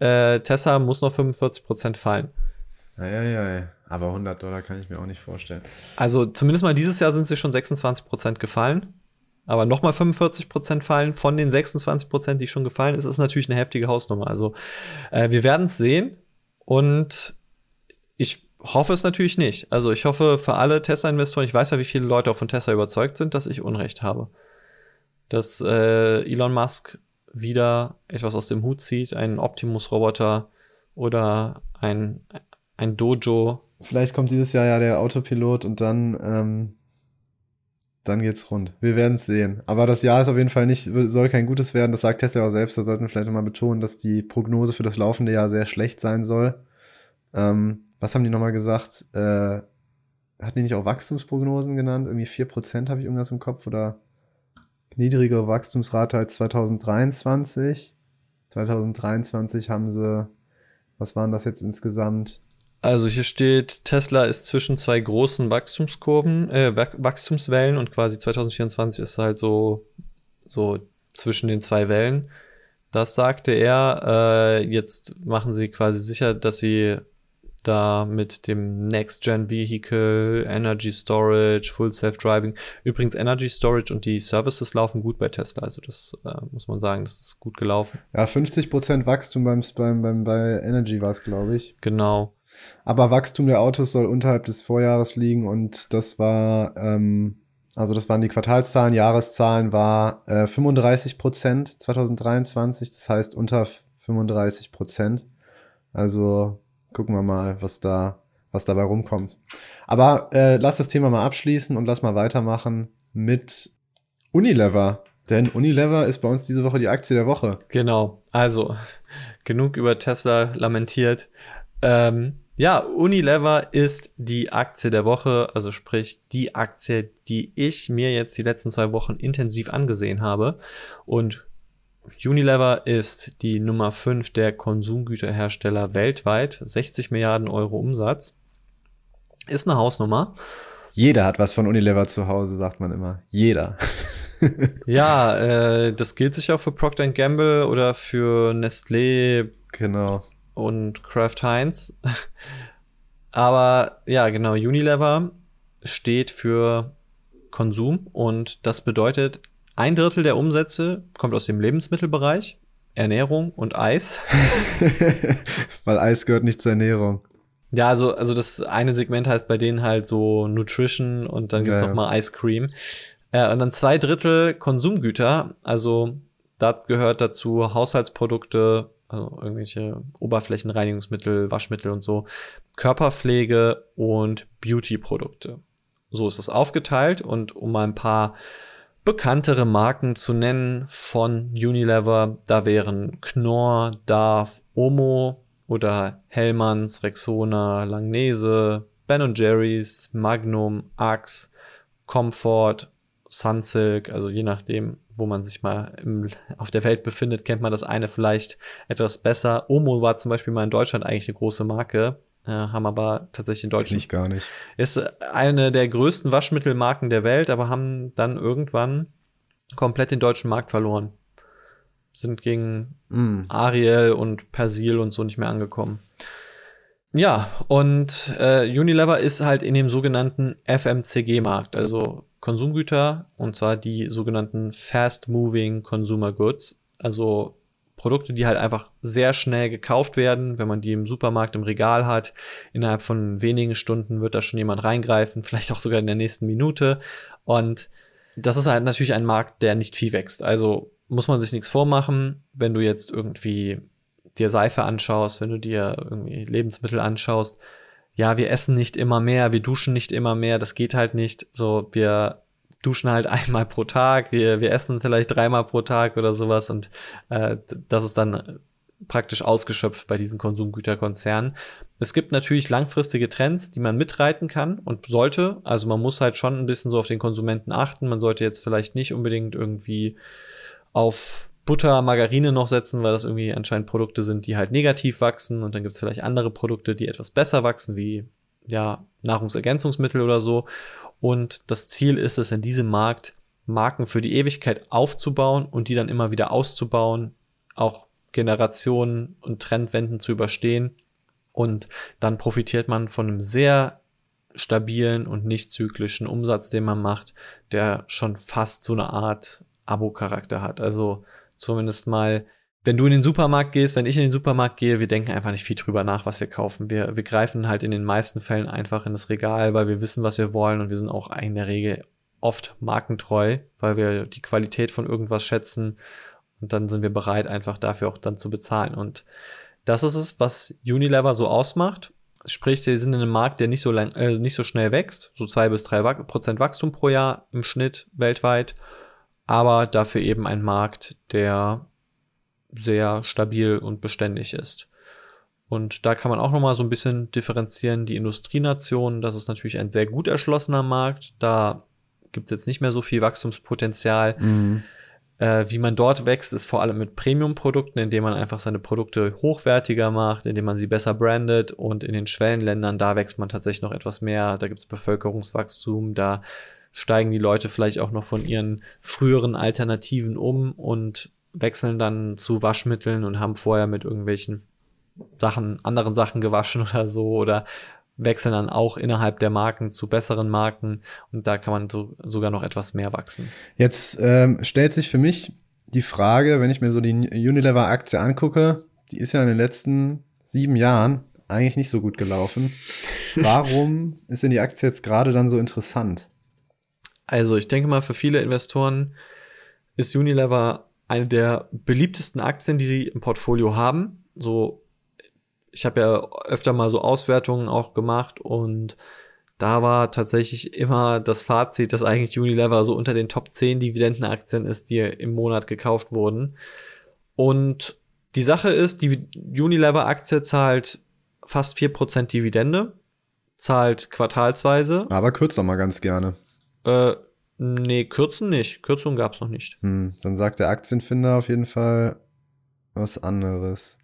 [0.00, 2.28] Äh, Tesla muss noch 45 Prozent fallen.
[2.98, 3.22] Ja, ja,
[3.58, 5.62] ja, aber 100 Dollar kann ich mir auch nicht vorstellen.
[5.96, 8.99] Also zumindest mal dieses Jahr sind sie schon 26 Prozent gefallen
[9.50, 13.88] aber nochmal 45% fallen von den 26%, die schon gefallen ist, ist natürlich eine heftige
[13.88, 14.28] Hausnummer.
[14.28, 14.54] Also
[15.10, 16.16] äh, wir werden es sehen
[16.60, 17.34] und
[18.16, 19.72] ich hoffe es natürlich nicht.
[19.72, 22.72] Also ich hoffe für alle Tesla-Investoren, ich weiß ja, wie viele Leute auch von Tesla
[22.72, 24.28] überzeugt sind, dass ich Unrecht habe.
[25.28, 27.00] Dass äh, Elon Musk
[27.32, 30.48] wieder etwas aus dem Hut zieht, einen Optimus-Roboter
[30.94, 32.20] oder ein,
[32.76, 33.62] ein Dojo.
[33.80, 36.76] Vielleicht kommt dieses Jahr ja der Autopilot und dann ähm,
[38.04, 38.74] dann geht's rund.
[38.80, 39.62] Wir werden es sehen.
[39.66, 41.92] Aber das Jahr ist auf jeden Fall nicht, soll kein gutes werden.
[41.92, 42.78] Das sagt Tesla auch selbst.
[42.78, 46.00] Da sollten wir vielleicht nochmal betonen, dass die Prognose für das laufende Jahr sehr schlecht
[46.00, 46.58] sein soll.
[47.34, 49.04] Ähm, was haben die nochmal gesagt?
[49.12, 49.60] Äh,
[50.40, 52.06] hatten die nicht auch Wachstumsprognosen genannt?
[52.06, 54.00] Irgendwie 4% habe ich irgendwas im Kopf oder
[54.96, 57.94] niedrigere Wachstumsrate als 2023.
[58.48, 60.26] 2023 haben sie,
[60.98, 62.40] was waren das jetzt insgesamt?
[62.82, 69.18] Also hier steht, Tesla ist zwischen zwei großen Wachstumskurven, äh, Wachstumswellen und quasi 2024 ist
[69.18, 69.86] halt so,
[70.46, 70.78] so
[71.12, 72.30] zwischen den zwei Wellen.
[72.90, 74.02] Das sagte er.
[74.04, 76.98] Äh, jetzt machen sie quasi sicher, dass sie
[77.62, 82.54] da mit dem Next-Gen Vehicle, Energy Storage, Full Self-Driving.
[82.84, 85.64] Übrigens, Energy Storage und die Services laufen gut bei Tesla.
[85.64, 88.00] Also das äh, muss man sagen, das ist gut gelaufen.
[88.14, 91.76] Ja, 50% Wachstum beim, beim, beim bei Energy war es, glaube ich.
[91.82, 92.32] Genau.
[92.84, 97.42] Aber Wachstum der Autos soll unterhalb des Vorjahres liegen und das war, ähm,
[97.76, 103.66] also das waren die Quartalszahlen, Jahreszahlen war äh, 35 Prozent 2023, das heißt unter
[103.98, 105.26] 35 Prozent.
[105.92, 106.60] Also
[106.92, 108.20] gucken wir mal, was da
[108.52, 109.38] was dabei rumkommt.
[109.86, 113.70] Aber äh, lass das Thema mal abschließen und lass mal weitermachen mit
[114.32, 115.04] Unilever.
[115.28, 117.58] Denn Unilever ist bei uns diese Woche die Aktie der Woche.
[117.68, 118.22] Genau.
[118.32, 118.74] Also,
[119.44, 121.28] genug über Tesla lamentiert.
[121.82, 128.12] Ähm, ja, Unilever ist die Aktie der Woche, also sprich die Aktie, die ich mir
[128.12, 130.58] jetzt die letzten zwei Wochen intensiv angesehen habe.
[131.06, 131.46] Und
[132.22, 138.36] Unilever ist die Nummer 5 der Konsumgüterhersteller weltweit, 60 Milliarden Euro Umsatz.
[139.46, 140.34] Ist eine Hausnummer.
[140.92, 143.22] Jeder hat was von Unilever zu Hause, sagt man immer.
[143.30, 143.78] Jeder.
[144.86, 149.50] ja, äh, das gilt sich auch für Procter Gamble oder für Nestlé.
[149.72, 150.24] Genau.
[150.54, 151.98] Und Kraft Heinz.
[153.32, 155.30] Aber ja, genau, Unilever
[155.84, 156.92] steht für
[157.50, 159.40] Konsum und das bedeutet,
[159.76, 162.58] ein Drittel der Umsätze kommt aus dem Lebensmittelbereich,
[162.94, 164.20] Ernährung und Eis.
[165.84, 167.22] Weil Eis gehört nicht zur Ernährung.
[167.72, 171.80] Ja, also, also das eine Segment heißt bei denen halt so Nutrition und dann gibt's
[171.80, 172.70] ja, noch mal Ice Cream.
[173.32, 176.14] Äh, und dann zwei Drittel Konsumgüter, also
[176.58, 182.26] da gehört dazu Haushaltsprodukte, also irgendwelche Oberflächenreinigungsmittel, Waschmittel und so,
[182.76, 185.58] Körperpflege und Beauty-Produkte.
[186.10, 188.34] So ist das aufgeteilt und um mal ein paar
[189.04, 198.86] bekanntere Marken zu nennen von Unilever, da wären Knorr, Darf, Omo oder Hellmanns, Rexona, Langnese,
[199.06, 201.50] Ben Jerry's, Magnum, Axe,
[202.06, 202.88] Comfort,
[203.32, 207.70] Sunsilk, also je nachdem, wo man sich mal im, auf der Welt befindet, kennt man
[207.70, 209.70] das eine vielleicht etwas besser.
[209.70, 213.64] Omo war zum Beispiel mal in Deutschland eigentlich eine große Marke, äh, haben aber tatsächlich
[213.64, 214.02] in Deutschland.
[214.02, 214.48] Ich gar nicht.
[214.76, 219.06] Ist eine der größten Waschmittelmarken der Welt, aber haben dann irgendwann
[219.76, 221.12] komplett den deutschen Markt verloren.
[222.12, 223.42] Sind gegen mm.
[223.48, 226.00] Ariel und Persil und so nicht mehr angekommen.
[227.12, 234.08] Ja, und äh, Unilever ist halt in dem sogenannten FMCG-Markt, also Konsumgüter, und zwar die
[234.08, 237.56] sogenannten Fast Moving Consumer Goods, also
[237.96, 242.06] Produkte, die halt einfach sehr schnell gekauft werden, wenn man die im Supermarkt im Regal
[242.06, 242.32] hat.
[242.72, 246.46] Innerhalb von wenigen Stunden wird da schon jemand reingreifen, vielleicht auch sogar in der nächsten
[246.46, 247.00] Minute.
[247.44, 247.90] Und
[248.36, 250.42] das ist halt natürlich ein Markt, der nicht viel wächst.
[250.42, 253.82] Also muss man sich nichts vormachen, wenn du jetzt irgendwie
[254.38, 257.60] dir Seife anschaust, wenn du dir irgendwie Lebensmittel anschaust,
[258.20, 261.46] ja, wir essen nicht immer mehr, wir duschen nicht immer mehr, das geht halt nicht.
[261.52, 262.42] So, wir
[262.82, 266.90] duschen halt einmal pro Tag, wir, wir essen vielleicht dreimal pro Tag oder sowas und
[267.30, 267.56] äh,
[267.88, 268.60] das ist dann
[269.08, 271.56] praktisch ausgeschöpft bei diesen Konsumgüterkonzernen.
[271.98, 275.56] Es gibt natürlich langfristige Trends, die man mitreiten kann und sollte.
[275.64, 278.06] Also man muss halt schon ein bisschen so auf den Konsumenten achten.
[278.06, 280.16] Man sollte jetzt vielleicht nicht unbedingt irgendwie
[280.92, 285.62] auf Butter, Margarine noch setzen, weil das irgendwie anscheinend Produkte sind, die halt negativ wachsen.
[285.62, 288.24] Und dann gibt es vielleicht andere Produkte, die etwas besser wachsen, wie
[288.66, 290.66] ja, Nahrungsergänzungsmittel oder so.
[291.20, 293.34] Und das Ziel ist es, in diesem Markt
[293.66, 297.36] Marken für die Ewigkeit aufzubauen und die dann immer wieder auszubauen,
[297.76, 300.96] auch Generationen und Trendwenden zu überstehen.
[301.52, 304.00] Und dann profitiert man von einem sehr
[304.56, 307.32] stabilen und nicht zyklischen Umsatz, den man macht,
[307.70, 310.80] der schon fast so eine Art Abo-Charakter hat.
[310.80, 311.24] Also
[311.60, 312.46] zumindest mal,
[312.84, 315.50] wenn du in den Supermarkt gehst, wenn ich in den Supermarkt gehe, wir denken einfach
[315.50, 316.88] nicht viel drüber nach, was wir kaufen.
[316.88, 320.24] Wir, wir greifen halt in den meisten Fällen einfach in das Regal, weil wir wissen,
[320.24, 322.02] was wir wollen und wir sind auch in der Regel
[322.40, 325.98] oft markentreu, weil wir die Qualität von irgendwas schätzen
[326.60, 328.94] und dann sind wir bereit, einfach dafür auch dann zu bezahlen.
[328.94, 329.24] Und
[329.84, 332.12] das ist es, was Unilever so ausmacht.
[332.46, 335.32] Sprich, sie sind in einem Markt, der nicht so lang, äh, nicht so schnell wächst,
[335.34, 338.74] so zwei bis drei Prozent Wachstum pro Jahr im Schnitt weltweit
[339.50, 341.84] aber dafür eben ein Markt, der
[342.72, 344.88] sehr stabil und beständig ist.
[345.68, 348.06] Und da kann man auch nochmal so ein bisschen differenzieren.
[348.06, 351.34] Die Industrienationen, das ist natürlich ein sehr gut erschlossener Markt.
[351.40, 351.82] Da
[352.30, 354.36] gibt es jetzt nicht mehr so viel Wachstumspotenzial.
[354.38, 354.84] Mhm.
[355.38, 359.36] Äh, wie man dort wächst, ist vor allem mit Premium-Produkten, indem man einfach seine Produkte
[359.42, 361.72] hochwertiger macht, indem man sie besser brandet.
[361.72, 364.58] Und in den Schwellenländern, da wächst man tatsächlich noch etwas mehr.
[364.58, 366.40] Da gibt es Bevölkerungswachstum, da
[366.92, 372.62] steigen die Leute vielleicht auch noch von ihren früheren Alternativen um und wechseln dann zu
[372.62, 374.62] Waschmitteln und haben vorher mit irgendwelchen
[375.38, 377.64] Sachen, anderen Sachen gewaschen oder so oder
[378.16, 381.00] wechseln dann auch innerhalb der Marken zu besseren Marken
[381.32, 383.48] und da kann man so, sogar noch etwas mehr wachsen.
[383.76, 385.54] Jetzt ähm, stellt sich für mich
[385.86, 390.22] die Frage, wenn ich mir so die Unilever-Aktie angucke, die ist ja in den letzten
[390.44, 392.72] sieben Jahren eigentlich nicht so gut gelaufen.
[393.36, 396.28] Warum ist denn die Aktie jetzt gerade dann so interessant?
[397.30, 399.14] Also ich denke mal, für viele Investoren
[399.96, 404.24] ist Unilever eine der beliebtesten Aktien, die sie im Portfolio haben.
[404.34, 404.82] So
[405.72, 408.96] ich habe ja öfter mal so Auswertungen auch gemacht und
[409.58, 414.64] da war tatsächlich immer das Fazit, dass eigentlich Unilever so unter den Top 10 Dividendenaktien
[414.64, 416.56] ist, die im Monat gekauft wurden.
[417.36, 417.96] Und
[418.34, 420.98] die Sache ist, die Unilever-Aktie zahlt
[421.44, 422.94] fast 4% Dividende,
[423.56, 425.06] zahlt quartalsweise.
[425.10, 426.34] Aber kürzt doch mal ganz gerne.
[426.84, 427.14] Äh,
[427.58, 428.82] nee, kürzen nicht.
[428.82, 429.78] Kürzungen gab es noch nicht.
[429.82, 432.20] Hm, dann sagt der Aktienfinder auf jeden Fall
[432.94, 433.96] was anderes.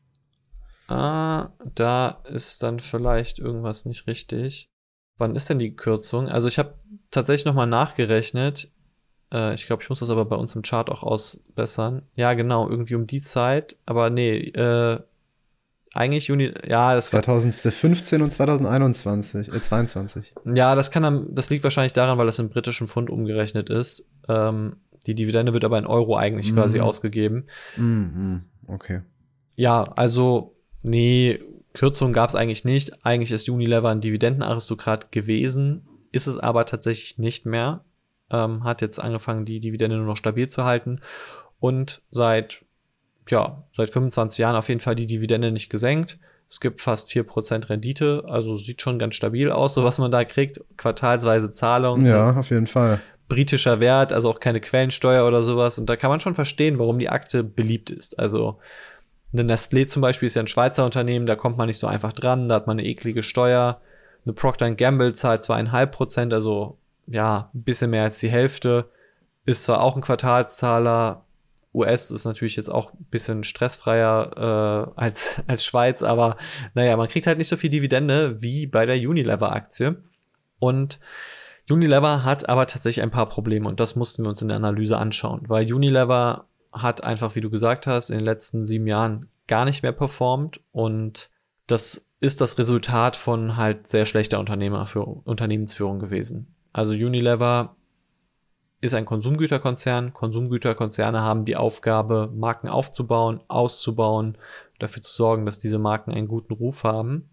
[0.88, 4.68] Ah, da ist dann vielleicht irgendwas nicht richtig.
[5.18, 6.28] Wann ist denn die Kürzung?
[6.28, 6.74] Also ich habe
[7.10, 8.70] tatsächlich noch mal nachgerechnet.
[9.32, 12.02] Äh, ich glaube, ich muss das aber bei uns im Chart auch ausbessern.
[12.14, 13.76] Ja, genau, irgendwie um die Zeit.
[13.86, 15.00] Aber nee, äh,
[15.96, 20.34] eigentlich Juni, ja, das 2015 und 2021, äh, 22.
[20.54, 24.08] Ja, das kann dann, das liegt wahrscheinlich daran, weil das im britischen Pfund umgerechnet ist.
[24.28, 26.56] Ähm, die Dividende wird aber in Euro eigentlich mhm.
[26.56, 27.46] quasi ausgegeben.
[27.76, 29.02] Mhm, okay.
[29.54, 31.40] Ja, also, nee,
[31.72, 33.04] Kürzungen gab es eigentlich nicht.
[33.04, 37.84] Eigentlich ist Unilever ein Dividendenaristokrat gewesen, ist es aber tatsächlich nicht mehr.
[38.30, 41.00] Ähm, hat jetzt angefangen, die Dividende nur noch stabil zu halten
[41.58, 42.64] und seit,
[43.28, 46.18] ja, seit 25 Jahren auf jeden Fall die Dividende nicht gesenkt.
[46.48, 50.24] Es gibt fast 4% Rendite, also sieht schon ganz stabil aus, so was man da
[50.24, 50.60] kriegt.
[50.76, 52.04] Quartalsweise Zahlung.
[52.04, 53.00] Ja, auf jeden Fall.
[53.28, 55.78] Britischer Wert, also auch keine Quellensteuer oder sowas.
[55.78, 58.18] Und da kann man schon verstehen, warum die Aktie beliebt ist.
[58.20, 58.58] Also
[59.32, 62.12] eine Nestlé zum Beispiel ist ja ein Schweizer Unternehmen, da kommt man nicht so einfach
[62.12, 63.80] dran, da hat man eine eklige Steuer.
[64.24, 68.88] Eine Procter Gamble zahlt zweieinhalb Prozent, also ja, ein bisschen mehr als die Hälfte.
[69.44, 71.25] Ist zwar auch ein Quartalszahler,
[71.76, 76.36] US ist natürlich jetzt auch ein bisschen stressfreier äh, als, als Schweiz, aber
[76.74, 80.02] naja, man kriegt halt nicht so viel Dividende wie bei der Unilever-Aktie.
[80.58, 80.98] Und
[81.68, 84.98] Unilever hat aber tatsächlich ein paar Probleme und das mussten wir uns in der Analyse
[84.98, 89.64] anschauen, weil Unilever hat einfach, wie du gesagt hast, in den letzten sieben Jahren gar
[89.64, 91.30] nicht mehr performt und
[91.66, 96.54] das ist das Resultat von halt sehr schlechter Unternehmerführung, Unternehmensführung gewesen.
[96.72, 97.76] Also Unilever
[98.86, 100.12] ist ein Konsumgüterkonzern.
[100.12, 104.38] Konsumgüterkonzerne haben die Aufgabe, Marken aufzubauen, auszubauen,
[104.78, 107.28] dafür zu sorgen, dass diese Marken einen guten Ruf haben.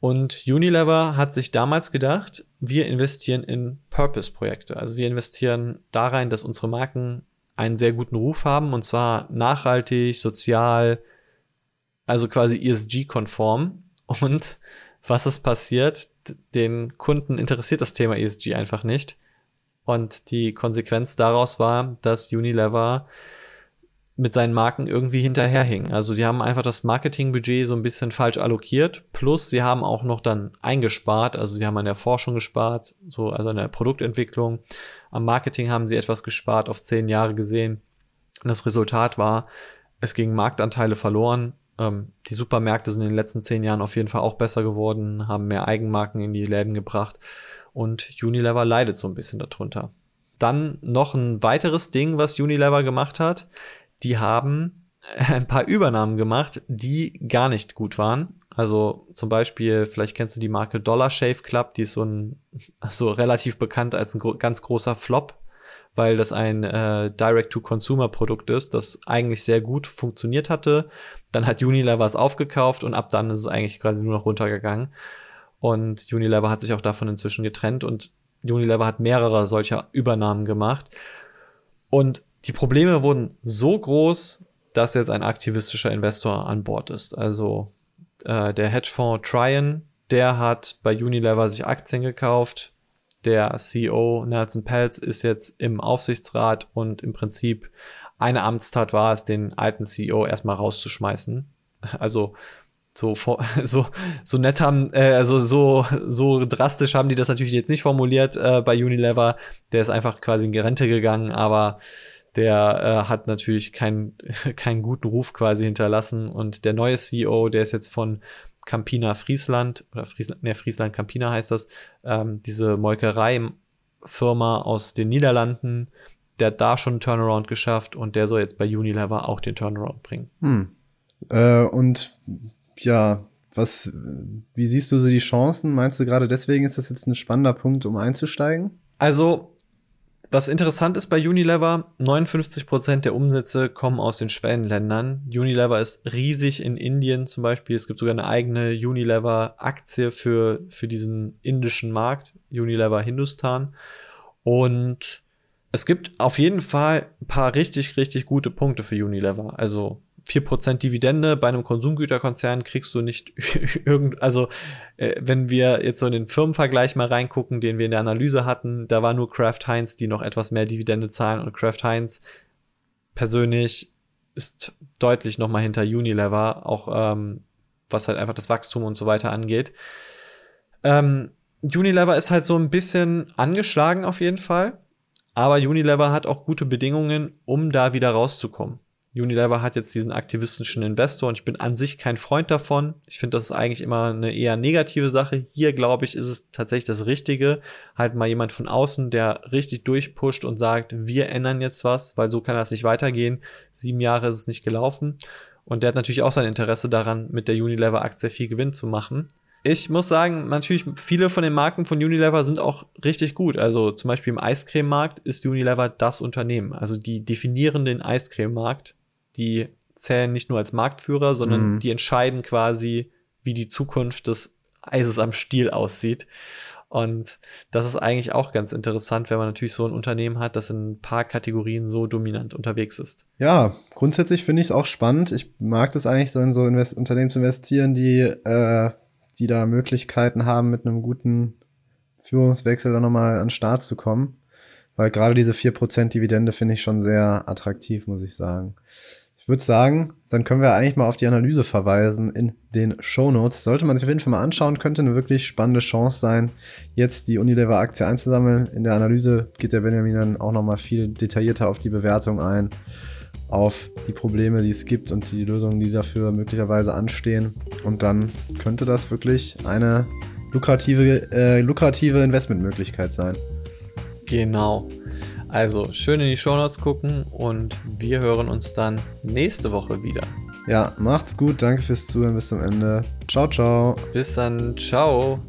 [0.00, 4.76] Und Unilever hat sich damals gedacht, wir investieren in Purpose-Projekte.
[4.76, 7.22] Also wir investieren da rein, dass unsere Marken
[7.56, 11.02] einen sehr guten Ruf haben und zwar nachhaltig, sozial,
[12.06, 13.82] also quasi ESG-konform.
[14.06, 14.58] Und
[15.04, 16.10] was ist passiert?
[16.54, 19.18] Den Kunden interessiert das Thema ESG einfach nicht.
[19.88, 23.06] Und die Konsequenz daraus war, dass Unilever
[24.16, 25.92] mit seinen Marken irgendwie hinterherhing.
[25.92, 29.04] Also die haben einfach das Marketingbudget so ein bisschen falsch allokiert.
[29.14, 31.36] Plus sie haben auch noch dann eingespart.
[31.36, 34.58] Also sie haben an der Forschung gespart, so also an der Produktentwicklung.
[35.10, 37.80] Am Marketing haben sie etwas gespart auf zehn Jahre gesehen.
[38.44, 39.46] Das Resultat war,
[40.02, 41.54] es gingen Marktanteile verloren.
[41.78, 45.28] Ähm, die Supermärkte sind in den letzten zehn Jahren auf jeden Fall auch besser geworden,
[45.28, 47.18] haben mehr Eigenmarken in die Läden gebracht.
[47.72, 49.92] Und Unilever leidet so ein bisschen darunter.
[50.38, 53.48] Dann noch ein weiteres Ding, was Unilever gemacht hat
[54.02, 58.40] die haben ein paar Übernahmen gemacht, die gar nicht gut waren.
[58.54, 62.40] Also zum Beispiel, vielleicht kennst du die Marke Dollar Shave Club, die ist so ein
[62.88, 65.34] so relativ bekannt als ein ganz großer Flop,
[65.94, 70.90] weil das ein äh, Direct-to-Consumer-Produkt ist, das eigentlich sehr gut funktioniert hatte.
[71.30, 74.92] Dann hat Unilever es aufgekauft und ab dann ist es eigentlich quasi nur noch runtergegangen.
[75.60, 78.12] Und Unilever hat sich auch davon inzwischen getrennt und
[78.44, 80.90] Unilever hat mehrere solcher Übernahmen gemacht.
[81.90, 84.44] Und die Probleme wurden so groß,
[84.74, 87.16] dass jetzt ein aktivistischer Investor an Bord ist.
[87.16, 87.72] Also
[88.24, 92.72] äh, der Hedgefonds Tryon, der hat bei Unilever sich Aktien gekauft.
[93.24, 97.70] Der CEO Nelson Peltz ist jetzt im Aufsichtsrat und im Prinzip
[98.18, 101.48] eine Amtstat war es, den alten CEO erstmal rauszuschmeißen.
[101.98, 102.34] Also
[102.98, 103.14] so,
[103.64, 103.86] so,
[104.24, 108.36] so nett haben, äh, also so, so drastisch haben die das natürlich jetzt nicht formuliert
[108.36, 109.36] äh, bei Unilever.
[109.72, 111.78] Der ist einfach quasi in Rente gegangen, aber
[112.34, 114.16] der äh, hat natürlich keinen
[114.56, 118.20] keinen guten Ruf quasi hinterlassen und der neue CEO, der ist jetzt von
[118.66, 121.68] Campina Friesland oder Friesland, ne, Friesland Campina heißt das,
[122.04, 125.88] ähm, diese Molkerei-Firma aus den Niederlanden,
[126.38, 129.54] der hat da schon einen Turnaround geschafft und der soll jetzt bei Unilever auch den
[129.54, 130.30] Turnaround bringen.
[130.40, 130.68] Hm.
[131.30, 132.18] Äh, und
[132.84, 133.24] ja,
[133.54, 133.92] was,
[134.54, 135.74] wie siehst du so die Chancen?
[135.74, 138.78] Meinst du gerade deswegen ist das jetzt ein spannender Punkt, um einzusteigen?
[138.98, 139.54] Also
[140.30, 145.22] was interessant ist bei Unilever, 59% der Umsätze kommen aus den Schwellenländern.
[145.26, 147.76] Unilever ist riesig in Indien zum Beispiel.
[147.76, 153.74] Es gibt sogar eine eigene Unilever-Aktie für, für diesen indischen Markt, Unilever Hindustan.
[154.42, 155.22] Und
[155.72, 159.58] es gibt auf jeden Fall ein paar richtig, richtig gute Punkte für Unilever.
[159.58, 163.32] Also 4% Dividende bei einem Konsumgüterkonzern kriegst du nicht
[163.84, 164.48] irgend, also
[164.96, 168.44] äh, wenn wir jetzt so in den Firmenvergleich mal reingucken, den wir in der Analyse
[168.44, 172.20] hatten, da war nur Kraft Heinz, die noch etwas mehr Dividende zahlen und Kraft Heinz
[173.14, 173.92] persönlich
[174.34, 177.42] ist deutlich noch mal hinter Unilever, auch ähm,
[177.90, 179.72] was halt einfach das Wachstum und so weiter angeht.
[180.84, 181.30] Ähm,
[181.62, 184.78] Unilever ist halt so ein bisschen angeschlagen auf jeden Fall,
[185.34, 188.78] aber Unilever hat auch gute Bedingungen, um da wieder rauszukommen.
[189.20, 192.94] Unilever hat jetzt diesen aktivistischen Investor und ich bin an sich kein Freund davon.
[193.06, 195.46] Ich finde, das ist eigentlich immer eine eher negative Sache.
[195.52, 197.60] Hier, glaube ich, ist es tatsächlich das Richtige.
[197.96, 202.30] Halt mal jemand von außen, der richtig durchpusht und sagt, wir ändern jetzt was, weil
[202.30, 203.42] so kann das nicht weitergehen.
[203.72, 205.18] Sieben Jahre ist es nicht gelaufen.
[205.64, 209.28] Und der hat natürlich auch sein Interesse daran, mit der Unilever-Aktie viel Gewinn zu machen.
[209.64, 213.58] Ich muss sagen, natürlich, viele von den Marken von Unilever sind auch richtig gut.
[213.58, 216.72] Also zum Beispiel im Eiscreme-Markt ist Unilever das Unternehmen.
[216.72, 218.94] Also die definieren den Eiscreme-Markt
[219.38, 221.78] die zählen nicht nur als Marktführer, sondern mhm.
[221.78, 223.12] die entscheiden quasi,
[223.42, 226.26] wie die Zukunft des Eises am Stiel aussieht.
[226.88, 227.38] Und
[227.70, 230.92] das ist eigentlich auch ganz interessant, wenn man natürlich so ein Unternehmen hat, das in
[230.92, 233.26] ein paar Kategorien so dominant unterwegs ist.
[233.38, 235.30] Ja, grundsätzlich finde ich es auch spannend.
[235.30, 238.90] Ich mag das eigentlich, so in so Invest Unternehmen zu investieren, die, äh,
[239.38, 241.58] die da Möglichkeiten haben, mit einem guten
[242.22, 244.38] Führungswechsel dann nochmal an den Start zu kommen.
[244.96, 248.74] Weil gerade diese 4% Dividende finde ich schon sehr attraktiv, muss ich sagen.
[249.48, 253.30] Ich würde sagen, dann können wir eigentlich mal auf die Analyse verweisen in den Show
[253.30, 253.64] Notes.
[253.64, 256.50] Sollte man sich auf jeden Fall mal anschauen, könnte eine wirklich spannende Chance sein,
[256.94, 258.66] jetzt die Unilever-Aktie einzusammeln.
[258.66, 262.68] In der Analyse geht der Benjamin dann auch nochmal viel detaillierter auf die Bewertung ein,
[263.48, 267.54] auf die Probleme, die es gibt und die Lösungen, die dafür möglicherweise anstehen.
[267.84, 268.30] Und dann
[268.62, 270.04] könnte das wirklich eine
[270.52, 273.34] lukrative, äh, lukrative Investmentmöglichkeit sein.
[274.26, 274.90] Genau.
[275.48, 280.22] Also schön in die Shownotes gucken und wir hören uns dann nächste Woche wieder.
[280.66, 281.62] Ja, macht's gut.
[281.62, 282.34] Danke fürs Zuhören.
[282.34, 283.02] Bis zum Ende.
[283.26, 283.96] Ciao, ciao.
[284.12, 284.76] Bis dann.
[284.76, 285.40] Ciao.